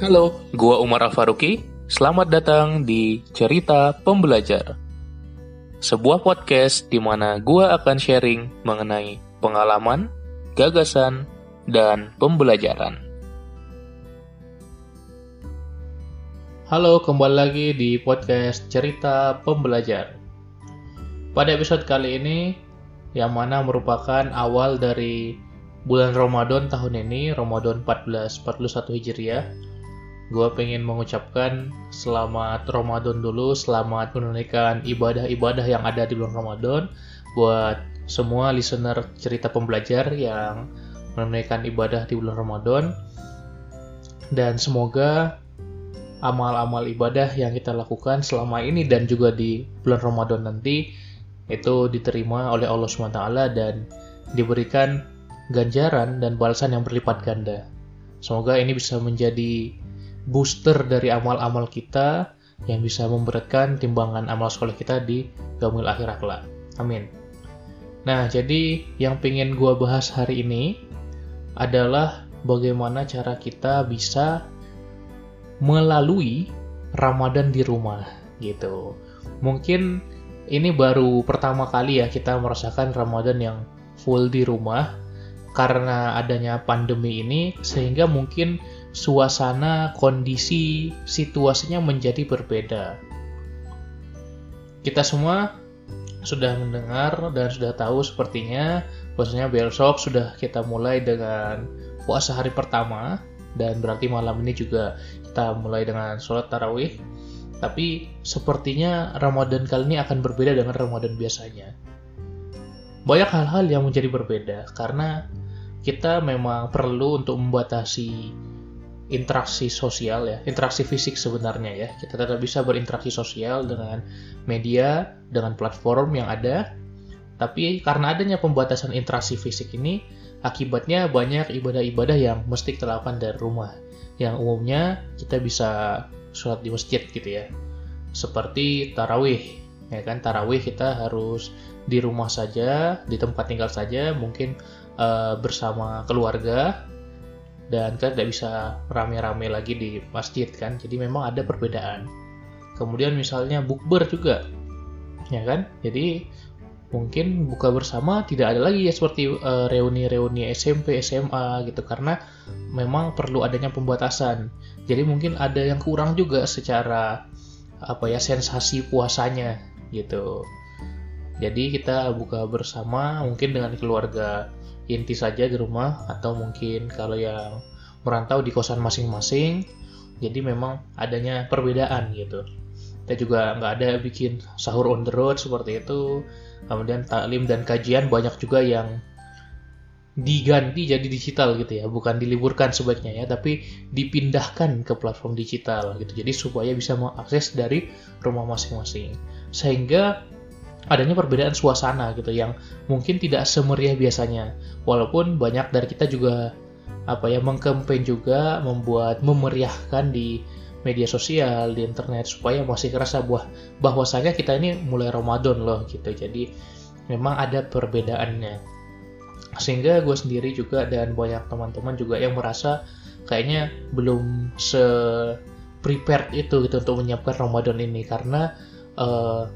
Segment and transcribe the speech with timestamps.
[0.00, 1.60] Halo, gua Umar Afaruki.
[1.84, 4.72] Selamat datang di Cerita Pembelajar.
[5.76, 10.08] Sebuah podcast di mana gua akan sharing mengenai pengalaman,
[10.56, 11.28] gagasan,
[11.68, 12.96] dan pembelajaran.
[16.72, 20.16] Halo, kembali lagi di podcast Cerita Pembelajar.
[21.36, 22.56] Pada episode kali ini,
[23.12, 25.36] yang mana merupakan awal dari
[25.84, 29.44] bulan Ramadan tahun ini, Ramadan 1441 Hijriah,
[30.30, 36.82] gue pengen mengucapkan selamat Ramadan dulu, selamat menunaikan ibadah-ibadah yang ada di bulan Ramadan
[37.34, 40.70] buat semua listener cerita pembelajar yang
[41.18, 42.84] menunaikan ibadah di bulan Ramadan
[44.30, 45.42] dan semoga
[46.22, 50.94] amal-amal ibadah yang kita lakukan selama ini dan juga di bulan Ramadan nanti
[51.50, 53.18] itu diterima oleh Allah SWT
[53.58, 53.82] dan
[54.38, 55.02] diberikan
[55.50, 57.66] ganjaran dan balasan yang berlipat ganda.
[58.22, 59.74] Semoga ini bisa menjadi
[60.28, 62.36] booster dari amal-amal kita
[62.68, 66.42] yang bisa memberatkan timbangan amal sekolah kita di gamil akhirat kelak.
[66.76, 67.08] Amin.
[68.04, 70.80] Nah, jadi yang pengen gue bahas hari ini
[71.56, 74.48] adalah bagaimana cara kita bisa
[75.60, 76.48] melalui
[76.96, 78.08] Ramadan di rumah
[78.40, 78.96] gitu.
[79.44, 80.00] Mungkin
[80.48, 83.58] ini baru pertama kali ya kita merasakan Ramadan yang
[84.00, 84.96] full di rumah
[85.52, 88.56] karena adanya pandemi ini sehingga mungkin
[88.90, 92.98] suasana, kondisi, situasinya menjadi berbeda.
[94.82, 95.60] Kita semua
[96.20, 98.84] sudah mendengar dan sudah tahu sepertinya
[99.16, 101.64] bahwasanya besok sudah kita mulai dengan
[102.04, 103.20] puasa hari pertama
[103.56, 107.00] dan berarti malam ini juga kita mulai dengan sholat tarawih
[107.60, 111.72] tapi sepertinya Ramadan kali ini akan berbeda dengan Ramadan biasanya
[113.08, 115.24] banyak hal-hal yang menjadi berbeda karena
[115.80, 118.32] kita memang perlu untuk membatasi
[119.10, 121.88] interaksi sosial ya, interaksi fisik sebenarnya ya.
[121.98, 124.00] Kita tetap bisa berinteraksi sosial dengan
[124.46, 126.72] media, dengan platform yang ada.
[127.36, 130.00] Tapi karena adanya pembatasan interaksi fisik ini,
[130.46, 133.74] akibatnya banyak ibadah-ibadah yang mesti kita lakukan dari rumah.
[134.22, 134.82] Yang umumnya
[135.18, 135.70] kita bisa
[136.30, 137.50] sholat di masjid gitu ya.
[138.14, 139.42] Seperti tarawih,
[139.90, 141.50] ya kan tarawih kita harus
[141.88, 144.54] di rumah saja, di tempat tinggal saja, mungkin
[145.00, 146.89] uh, bersama keluarga
[147.70, 148.50] dan kita tidak bisa
[148.90, 150.76] rame-rame lagi di masjid kan?
[150.76, 152.10] Jadi memang ada perbedaan.
[152.74, 154.44] Kemudian misalnya bukber juga
[155.30, 155.70] ya kan?
[155.86, 156.26] Jadi
[156.90, 161.86] mungkin buka bersama tidak ada lagi ya seperti eh, reuni-reuni SMP SMA gitu.
[161.86, 162.18] Karena
[162.74, 164.50] memang perlu adanya pembatasan.
[164.90, 167.30] Jadi mungkin ada yang kurang juga secara
[167.80, 169.62] apa ya sensasi puasanya
[169.94, 170.44] gitu.
[171.40, 174.52] Jadi kita buka bersama mungkin dengan keluarga
[174.86, 177.60] inti saja di rumah atau mungkin kalau yang
[178.06, 179.66] merantau di kosan masing-masing
[180.20, 182.44] jadi memang adanya perbedaan gitu.
[183.08, 186.22] Kita juga nggak ada bikin sahur on the road seperti itu.
[186.68, 189.00] Kemudian taklim dan kajian banyak juga yang
[190.20, 193.64] diganti jadi digital gitu ya bukan diliburkan sebaiknya ya tapi
[193.94, 196.12] dipindahkan ke platform digital gitu.
[196.20, 197.88] Jadi supaya bisa mengakses dari
[198.20, 199.16] rumah masing-masing.
[199.50, 200.22] Sehingga
[200.88, 202.56] adanya perbedaan suasana gitu yang
[202.88, 204.56] mungkin tidak semeriah biasanya.
[204.88, 206.56] Walaupun banyak dari kita juga
[207.04, 210.40] apa ya mengkampen juga membuat memeriahkan di
[210.80, 213.44] media sosial di internet supaya masih kerasa buah
[213.84, 216.08] bahwasanya kita ini mulai Ramadan loh gitu.
[216.08, 216.48] Jadi
[217.12, 218.80] memang ada perbedaannya.
[219.58, 222.86] Sehingga gue sendiri juga dan banyak teman-teman juga yang merasa
[223.28, 224.80] kayaknya belum se
[225.80, 228.52] prepared itu gitu untuk menyiapkan Ramadan ini karena
[229.00, 229.48] uh,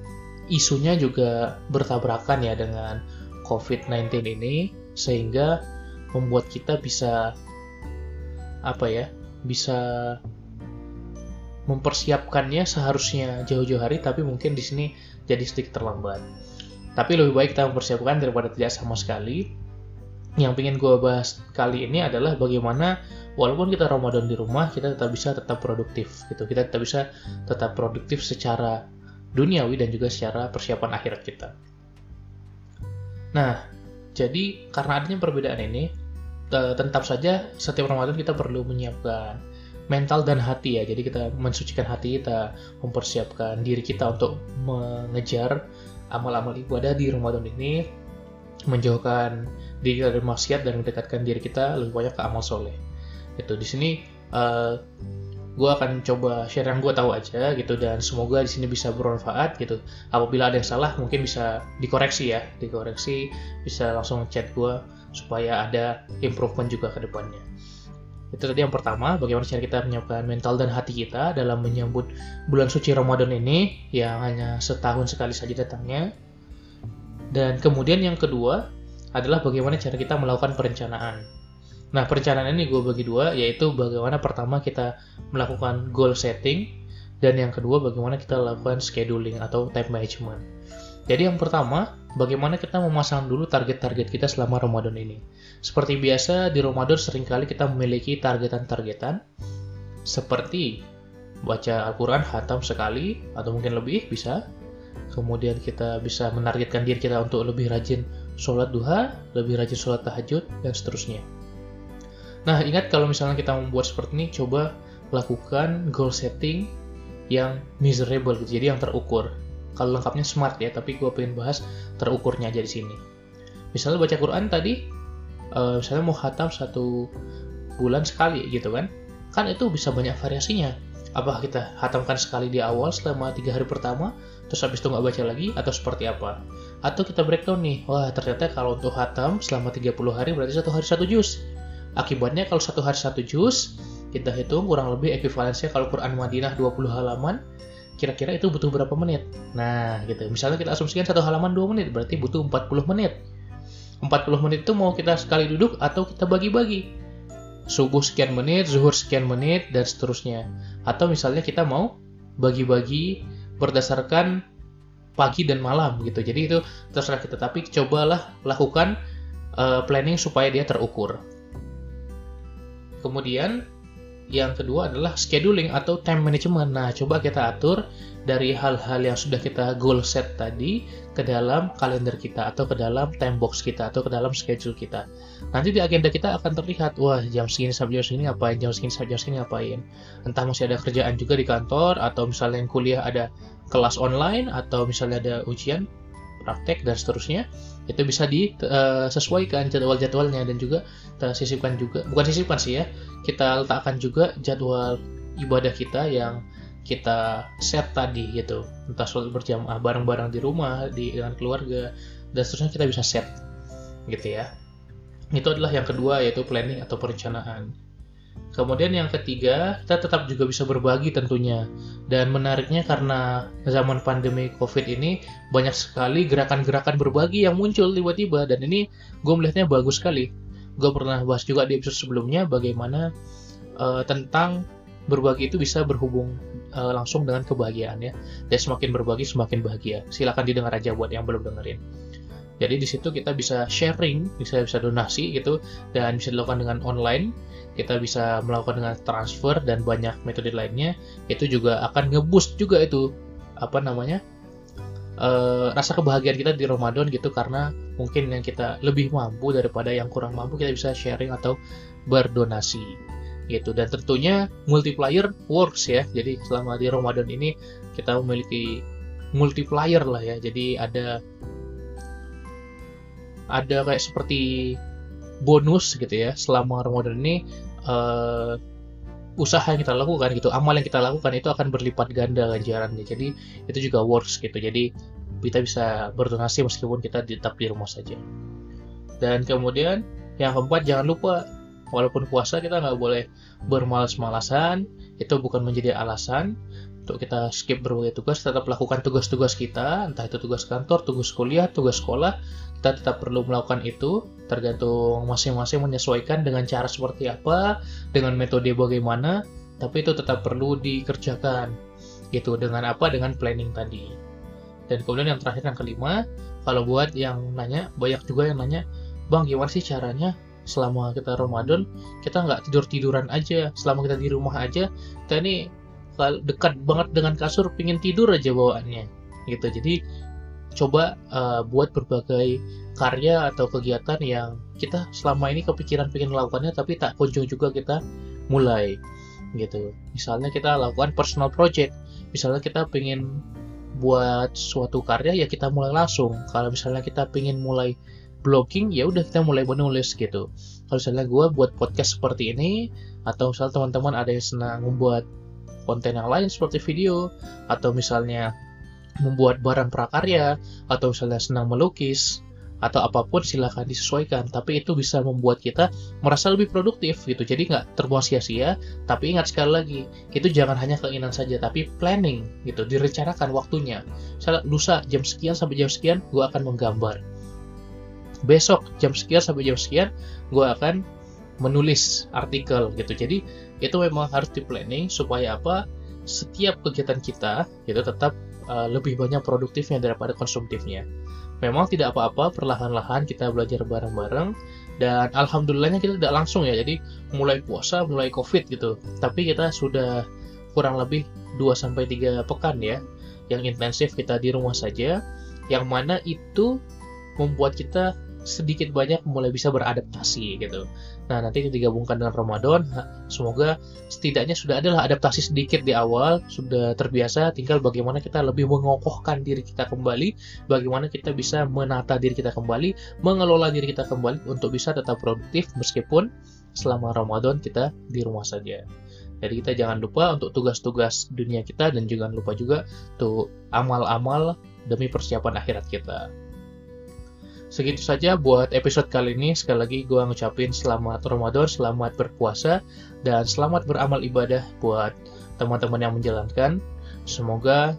[0.53, 3.01] isunya juga bertabrakan ya dengan
[3.49, 5.61] COVID-19 ini sehingga
[6.15, 7.35] membuat kita bisa
[8.65, 9.07] apa ya
[9.45, 9.77] bisa
[11.65, 14.87] mempersiapkannya seharusnya jauh-jauh hari tapi mungkin di sini
[15.25, 16.21] jadi sedikit terlambat.
[16.95, 19.51] Tapi lebih baik kita mempersiapkan daripada tidak sama sekali.
[20.35, 22.99] Yang ingin gue bahas kali ini adalah bagaimana
[23.39, 26.45] walaupun kita Ramadan di rumah kita tetap bisa tetap produktif gitu.
[26.45, 27.11] Kita tetap bisa
[27.47, 28.87] tetap produktif secara
[29.35, 31.49] duniawi dan juga secara persiapan akhirat kita.
[33.35, 33.67] Nah,
[34.15, 35.91] jadi karena adanya perbedaan ini,
[36.49, 39.43] tetap saja setiap Ramadan kita perlu menyiapkan
[39.91, 40.87] mental dan hati ya.
[40.87, 45.67] Jadi kita mensucikan hati kita, mempersiapkan diri kita untuk mengejar
[46.15, 47.85] amal-amal ibadah di Ramadan ini,
[48.71, 49.51] menjauhkan
[49.83, 52.73] diri dari maksiat dan mendekatkan diri kita lebih banyak ke amal soleh.
[53.37, 53.91] Itu di sini
[54.31, 54.79] uh,
[55.55, 59.55] gue akan coba share yang gue tahu aja gitu dan semoga di sini bisa bermanfaat
[59.63, 59.79] gitu
[60.11, 63.31] apabila ada yang salah mungkin bisa dikoreksi ya dikoreksi
[63.63, 64.83] bisa langsung chat gue
[65.15, 67.39] supaya ada improvement juga ke depannya
[68.35, 72.11] Itu tadi yang pertama, bagaimana cara kita menyiapkan mental dan hati kita dalam menyambut
[72.51, 76.11] bulan suci Ramadan ini yang hanya setahun sekali saja datangnya.
[77.31, 78.75] Dan kemudian yang kedua
[79.15, 81.23] adalah bagaimana cara kita melakukan perencanaan.
[81.95, 84.99] Nah, perencanaan ini gue bagi dua, yaitu bagaimana pertama kita
[85.31, 86.67] melakukan goal setting,
[87.23, 90.43] dan yang kedua bagaimana kita lakukan scheduling atau time management.
[91.07, 95.23] Jadi yang pertama, bagaimana kita memasang dulu target-target kita selama Ramadan ini.
[95.63, 99.23] Seperti biasa, di Ramadan sering kali kita memiliki targetan-targetan,
[100.03, 100.83] seperti
[101.47, 104.51] baca Al-Quran hatam sekali, atau mungkin lebih, bisa.
[105.15, 108.03] Kemudian kita bisa menargetkan diri kita untuk lebih rajin
[108.35, 111.34] sholat duha, lebih rajin sholat tahajud, dan seterusnya.
[112.45, 114.77] Nah, ingat kalau misalnya kita membuat seperti ini, coba
[115.13, 116.69] lakukan goal setting
[117.33, 119.33] yang miserable, gitu, jadi yang terukur.
[119.75, 121.67] Kalau lengkapnya smart ya tapi gue pengen bahas
[121.99, 122.97] terukurnya aja di sini.
[123.75, 124.87] Misalnya baca Quran tadi
[125.51, 127.11] uh, misalnya mau hatam satu
[127.75, 128.87] bulan sekali gitu kan
[129.35, 130.71] kan itu bisa banyak variasinya.
[131.15, 134.15] Apa kita hatamkan sekali di awal selama tiga hari pertama
[134.47, 136.39] terus habis itu nggak baca lagi atau seperti apa?
[136.87, 140.87] Atau kita breakdown nih wah ternyata kalau untuk hatam selama 30 hari berarti satu hari
[140.87, 141.43] satu juz
[141.95, 143.79] akibatnya kalau satu hari satu juz
[144.15, 147.43] kita hitung kurang lebih ekuivalensinya kalau Quran Madinah 20 halaman
[147.95, 149.27] kira-kira itu butuh berapa menit.
[149.55, 150.27] Nah, gitu.
[150.27, 153.23] Misalnya kita asumsikan satu halaman 2 menit, berarti butuh 40 menit.
[154.03, 156.91] 40 menit itu mau kita sekali duduk atau kita bagi-bagi.
[157.65, 160.51] Subuh sekian menit, zuhur sekian menit, dan seterusnya.
[160.85, 161.97] Atau misalnya kita mau
[162.37, 163.25] bagi-bagi
[163.57, 164.43] berdasarkan
[165.15, 166.21] pagi dan malam gitu.
[166.21, 166.59] Jadi itu
[166.91, 168.99] terserah kita, tapi cobalah lakukan
[169.57, 171.23] uh, planning supaya dia terukur.
[173.05, 173.69] Kemudian
[174.33, 176.73] yang kedua adalah scheduling atau time management.
[176.73, 177.85] Nah, coba kita atur
[178.25, 183.13] dari hal-hal yang sudah kita goal set tadi ke dalam kalender kita atau ke dalam
[183.21, 185.05] time box kita atau ke dalam schedule kita.
[185.53, 188.93] Nanti di agenda kita akan terlihat, wah jam segini sampai jam segini ngapain, jam segini
[188.97, 189.79] sampai jam segini ngapain.
[190.25, 193.29] Entah masih ada kerjaan juga di kantor atau misalnya yang kuliah ada
[193.69, 195.85] kelas online atau misalnya ada ujian,
[196.45, 197.49] praktek dan seterusnya
[197.89, 200.85] itu bisa disesuaikan jadwal-jadwalnya dan juga
[201.17, 202.05] kita sisipkan juga.
[202.09, 202.85] Bukan sisipkan sih ya
[203.25, 205.01] kita letakkan juga jadwal
[205.41, 206.45] ibadah kita yang
[206.85, 208.69] kita set tadi gitu.
[208.87, 211.97] Entah sholat berjamaah bareng-bareng di rumah di dengan keluarga
[212.37, 213.27] dan seterusnya kita bisa set
[214.13, 214.53] gitu ya.
[215.33, 217.73] Itu adalah yang kedua yaitu planning atau perencanaan
[218.55, 221.67] Kemudian yang ketiga, kita tetap juga bisa berbagi tentunya.
[222.07, 228.63] Dan menariknya karena zaman pandemi COVID ini banyak sekali gerakan-gerakan berbagi yang muncul tiba-tiba dan
[228.63, 228.87] ini
[229.27, 230.31] gue melihatnya bagus sekali.
[230.79, 233.11] Gue pernah bahas juga di episode sebelumnya bagaimana
[233.75, 234.63] uh, tentang
[235.11, 236.39] berbagi itu bisa berhubung
[236.79, 238.15] uh, langsung dengan kebahagiaan ya.
[238.47, 240.07] Dan semakin berbagi semakin bahagia.
[240.15, 241.83] Silahkan didengar aja buat yang belum dengerin.
[242.63, 245.59] Jadi di situ kita bisa sharing, bisa bisa donasi gitu
[245.91, 247.35] dan bisa dilakukan dengan online
[247.75, 250.95] kita bisa melakukan dengan transfer dan banyak metode lainnya
[251.27, 253.11] itu juga akan ngeboost juga itu
[253.59, 254.23] apa namanya
[255.19, 260.11] uh, rasa kebahagiaan kita di Ramadan gitu karena mungkin yang kita lebih mampu daripada yang
[260.11, 261.59] kurang mampu kita bisa sharing atau
[262.07, 262.83] berdonasi
[263.49, 263.77] gitu.
[263.77, 266.03] Dan tentunya multiplier works ya.
[266.13, 267.55] Jadi selama di Ramadan ini
[267.95, 268.81] kita memiliki
[269.37, 270.37] multiplier lah ya.
[270.41, 271.21] Jadi ada
[273.49, 274.75] ada kayak seperti
[275.45, 277.45] bonus gitu ya selama Ramadan ini
[277.85, 278.57] uh,
[279.35, 283.05] usaha yang kita lakukan gitu amal yang kita lakukan itu akan berlipat ganda ganjarannya.
[283.05, 283.35] Jadi
[283.69, 284.55] itu juga works gitu.
[284.57, 284.95] Jadi
[285.45, 288.17] kita bisa berdonasi meskipun kita tetap di rumah saja.
[289.19, 290.07] Dan kemudian
[290.41, 291.47] yang keempat jangan lupa
[291.95, 293.31] walaupun puasa kita nggak boleh
[293.71, 294.87] bermalas-malasan
[295.23, 296.59] itu bukan menjadi alasan
[297.05, 300.09] untuk kita skip berbagai tugas tetap lakukan tugas-tugas kita.
[300.09, 302.41] Entah itu tugas kantor tugas kuliah tugas sekolah
[302.85, 304.29] kita tetap perlu melakukan itu.
[304.45, 307.81] Tergantung masing-masing menyesuaikan dengan cara seperti apa
[308.13, 309.41] dengan metode bagaimana.
[309.81, 311.73] Tapi itu tetap perlu dikerjakan
[312.29, 312.61] gitu.
[312.61, 313.09] Dengan apa?
[313.09, 314.13] Dengan planning tadi.
[314.89, 316.29] Dan kemudian yang terakhir yang kelima
[316.69, 318.85] kalau buat yang nanya banyak juga yang nanya
[319.33, 320.37] bang gimana sih caranya?
[320.69, 321.89] Selama kita Ramadan
[322.21, 323.73] kita nggak tidur tiduran aja.
[323.77, 324.93] Selama kita di rumah aja.
[325.25, 325.84] Kita ini
[326.19, 329.05] dekat banget dengan kasur pingin tidur aja bawaannya.
[329.51, 329.67] Gitu.
[329.69, 329.95] Jadi
[330.75, 332.59] coba uh, buat berbagai
[332.99, 338.03] karya atau kegiatan yang kita selama ini kepikiran pengen melakukannya tapi tak kunjung juga kita
[338.51, 338.99] mulai.
[339.55, 339.95] Gitu.
[340.15, 341.95] Misalnya kita lakukan personal project.
[342.35, 343.43] Misalnya kita pengen
[344.03, 346.35] buat suatu karya ya kita mulai langsung.
[346.51, 347.95] Kalau misalnya kita pengen mulai
[348.45, 350.53] blogging ya udah kita mulai menulis gitu.
[350.87, 352.93] Kalau misalnya gue buat podcast seperti ini
[353.25, 355.25] atau misalnya teman-teman ada yang senang membuat
[355.85, 357.31] konten yang lain seperti video
[357.71, 358.57] atau misalnya
[359.23, 360.59] membuat barang prakarya
[360.91, 362.43] atau misalnya senang melukis
[362.83, 364.51] atau apa pun silahkan disesuaikan.
[364.51, 365.89] Tapi itu bisa membuat kita
[366.21, 367.41] merasa lebih produktif gitu.
[367.47, 368.77] Jadi nggak terbuang sia-sia
[369.07, 370.01] tapi ingat sekali lagi
[370.37, 372.85] itu jangan hanya keinginan saja tapi planning gitu.
[372.85, 374.03] Direncanakan waktunya.
[374.37, 377.23] Misalnya lusa jam sekian sampai jam sekian gue akan menggambar.
[378.45, 380.13] Besok jam sekian sampai jam sekian
[380.53, 381.01] gue akan
[381.63, 383.15] menulis artikel gitu.
[383.15, 383.47] Jadi
[383.83, 385.89] itu memang harus di planning supaya apa
[386.25, 388.33] setiap kegiatan kita itu tetap
[388.69, 391.05] uh, lebih banyak produktifnya daripada konsumtifnya.
[391.63, 394.53] Memang tidak apa-apa, perlahan-lahan kita belajar bareng-bareng
[395.01, 396.77] dan alhamdulillahnya kita tidak langsung ya.
[396.77, 397.01] Jadi
[397.33, 399.01] mulai puasa, mulai Covid gitu.
[399.23, 400.27] Tapi kita sudah
[400.75, 401.25] kurang lebih
[401.57, 402.99] 2 sampai 3 pekan ya
[403.49, 405.23] yang intensif kita di rumah saja
[405.71, 406.83] yang mana itu
[407.39, 410.85] membuat kita sedikit banyak mulai bisa beradaptasi gitu.
[411.33, 412.85] Nah nanti digabungkan dengan Ramadan,
[413.33, 413.81] semoga
[414.13, 419.65] setidaknya sudah adalah adaptasi sedikit di awal, sudah terbiasa, tinggal bagaimana kita lebih mengokohkan diri
[419.65, 420.37] kita kembali,
[420.69, 425.73] bagaimana kita bisa menata diri kita kembali, mengelola diri kita kembali untuk bisa tetap produktif
[425.81, 426.29] meskipun
[426.77, 428.85] selama Ramadan kita di rumah saja.
[429.41, 432.89] Jadi kita jangan lupa untuk tugas-tugas dunia kita dan jangan lupa juga
[433.21, 434.57] tuh amal-amal
[434.89, 436.44] demi persiapan akhirat kita.
[437.75, 439.51] Segitu saja buat episode kali ini.
[439.51, 442.79] Sekali lagi gue ngucapin selamat Ramadan, selamat berpuasa,
[443.27, 445.11] dan selamat beramal ibadah buat
[445.59, 446.79] teman-teman yang menjalankan.
[447.27, 447.99] Semoga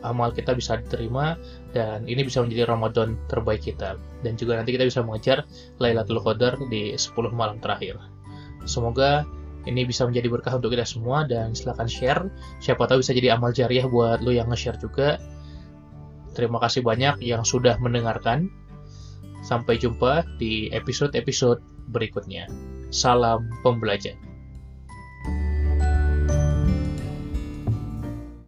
[0.00, 1.36] amal kita bisa diterima
[1.76, 4.00] dan ini bisa menjadi Ramadan terbaik kita.
[4.24, 5.44] Dan juga nanti kita bisa mengejar
[5.84, 8.00] Lailatul Qadar di 10 malam terakhir.
[8.64, 9.28] Semoga
[9.68, 12.32] ini bisa menjadi berkah untuk kita semua dan silahkan share.
[12.64, 15.20] Siapa tahu bisa jadi amal jariah buat lo yang nge-share juga.
[16.32, 18.63] Terima kasih banyak yang sudah mendengarkan.
[19.44, 21.60] Sampai jumpa di episode-episode
[21.92, 22.48] berikutnya.
[22.88, 24.16] Salam pembelajar.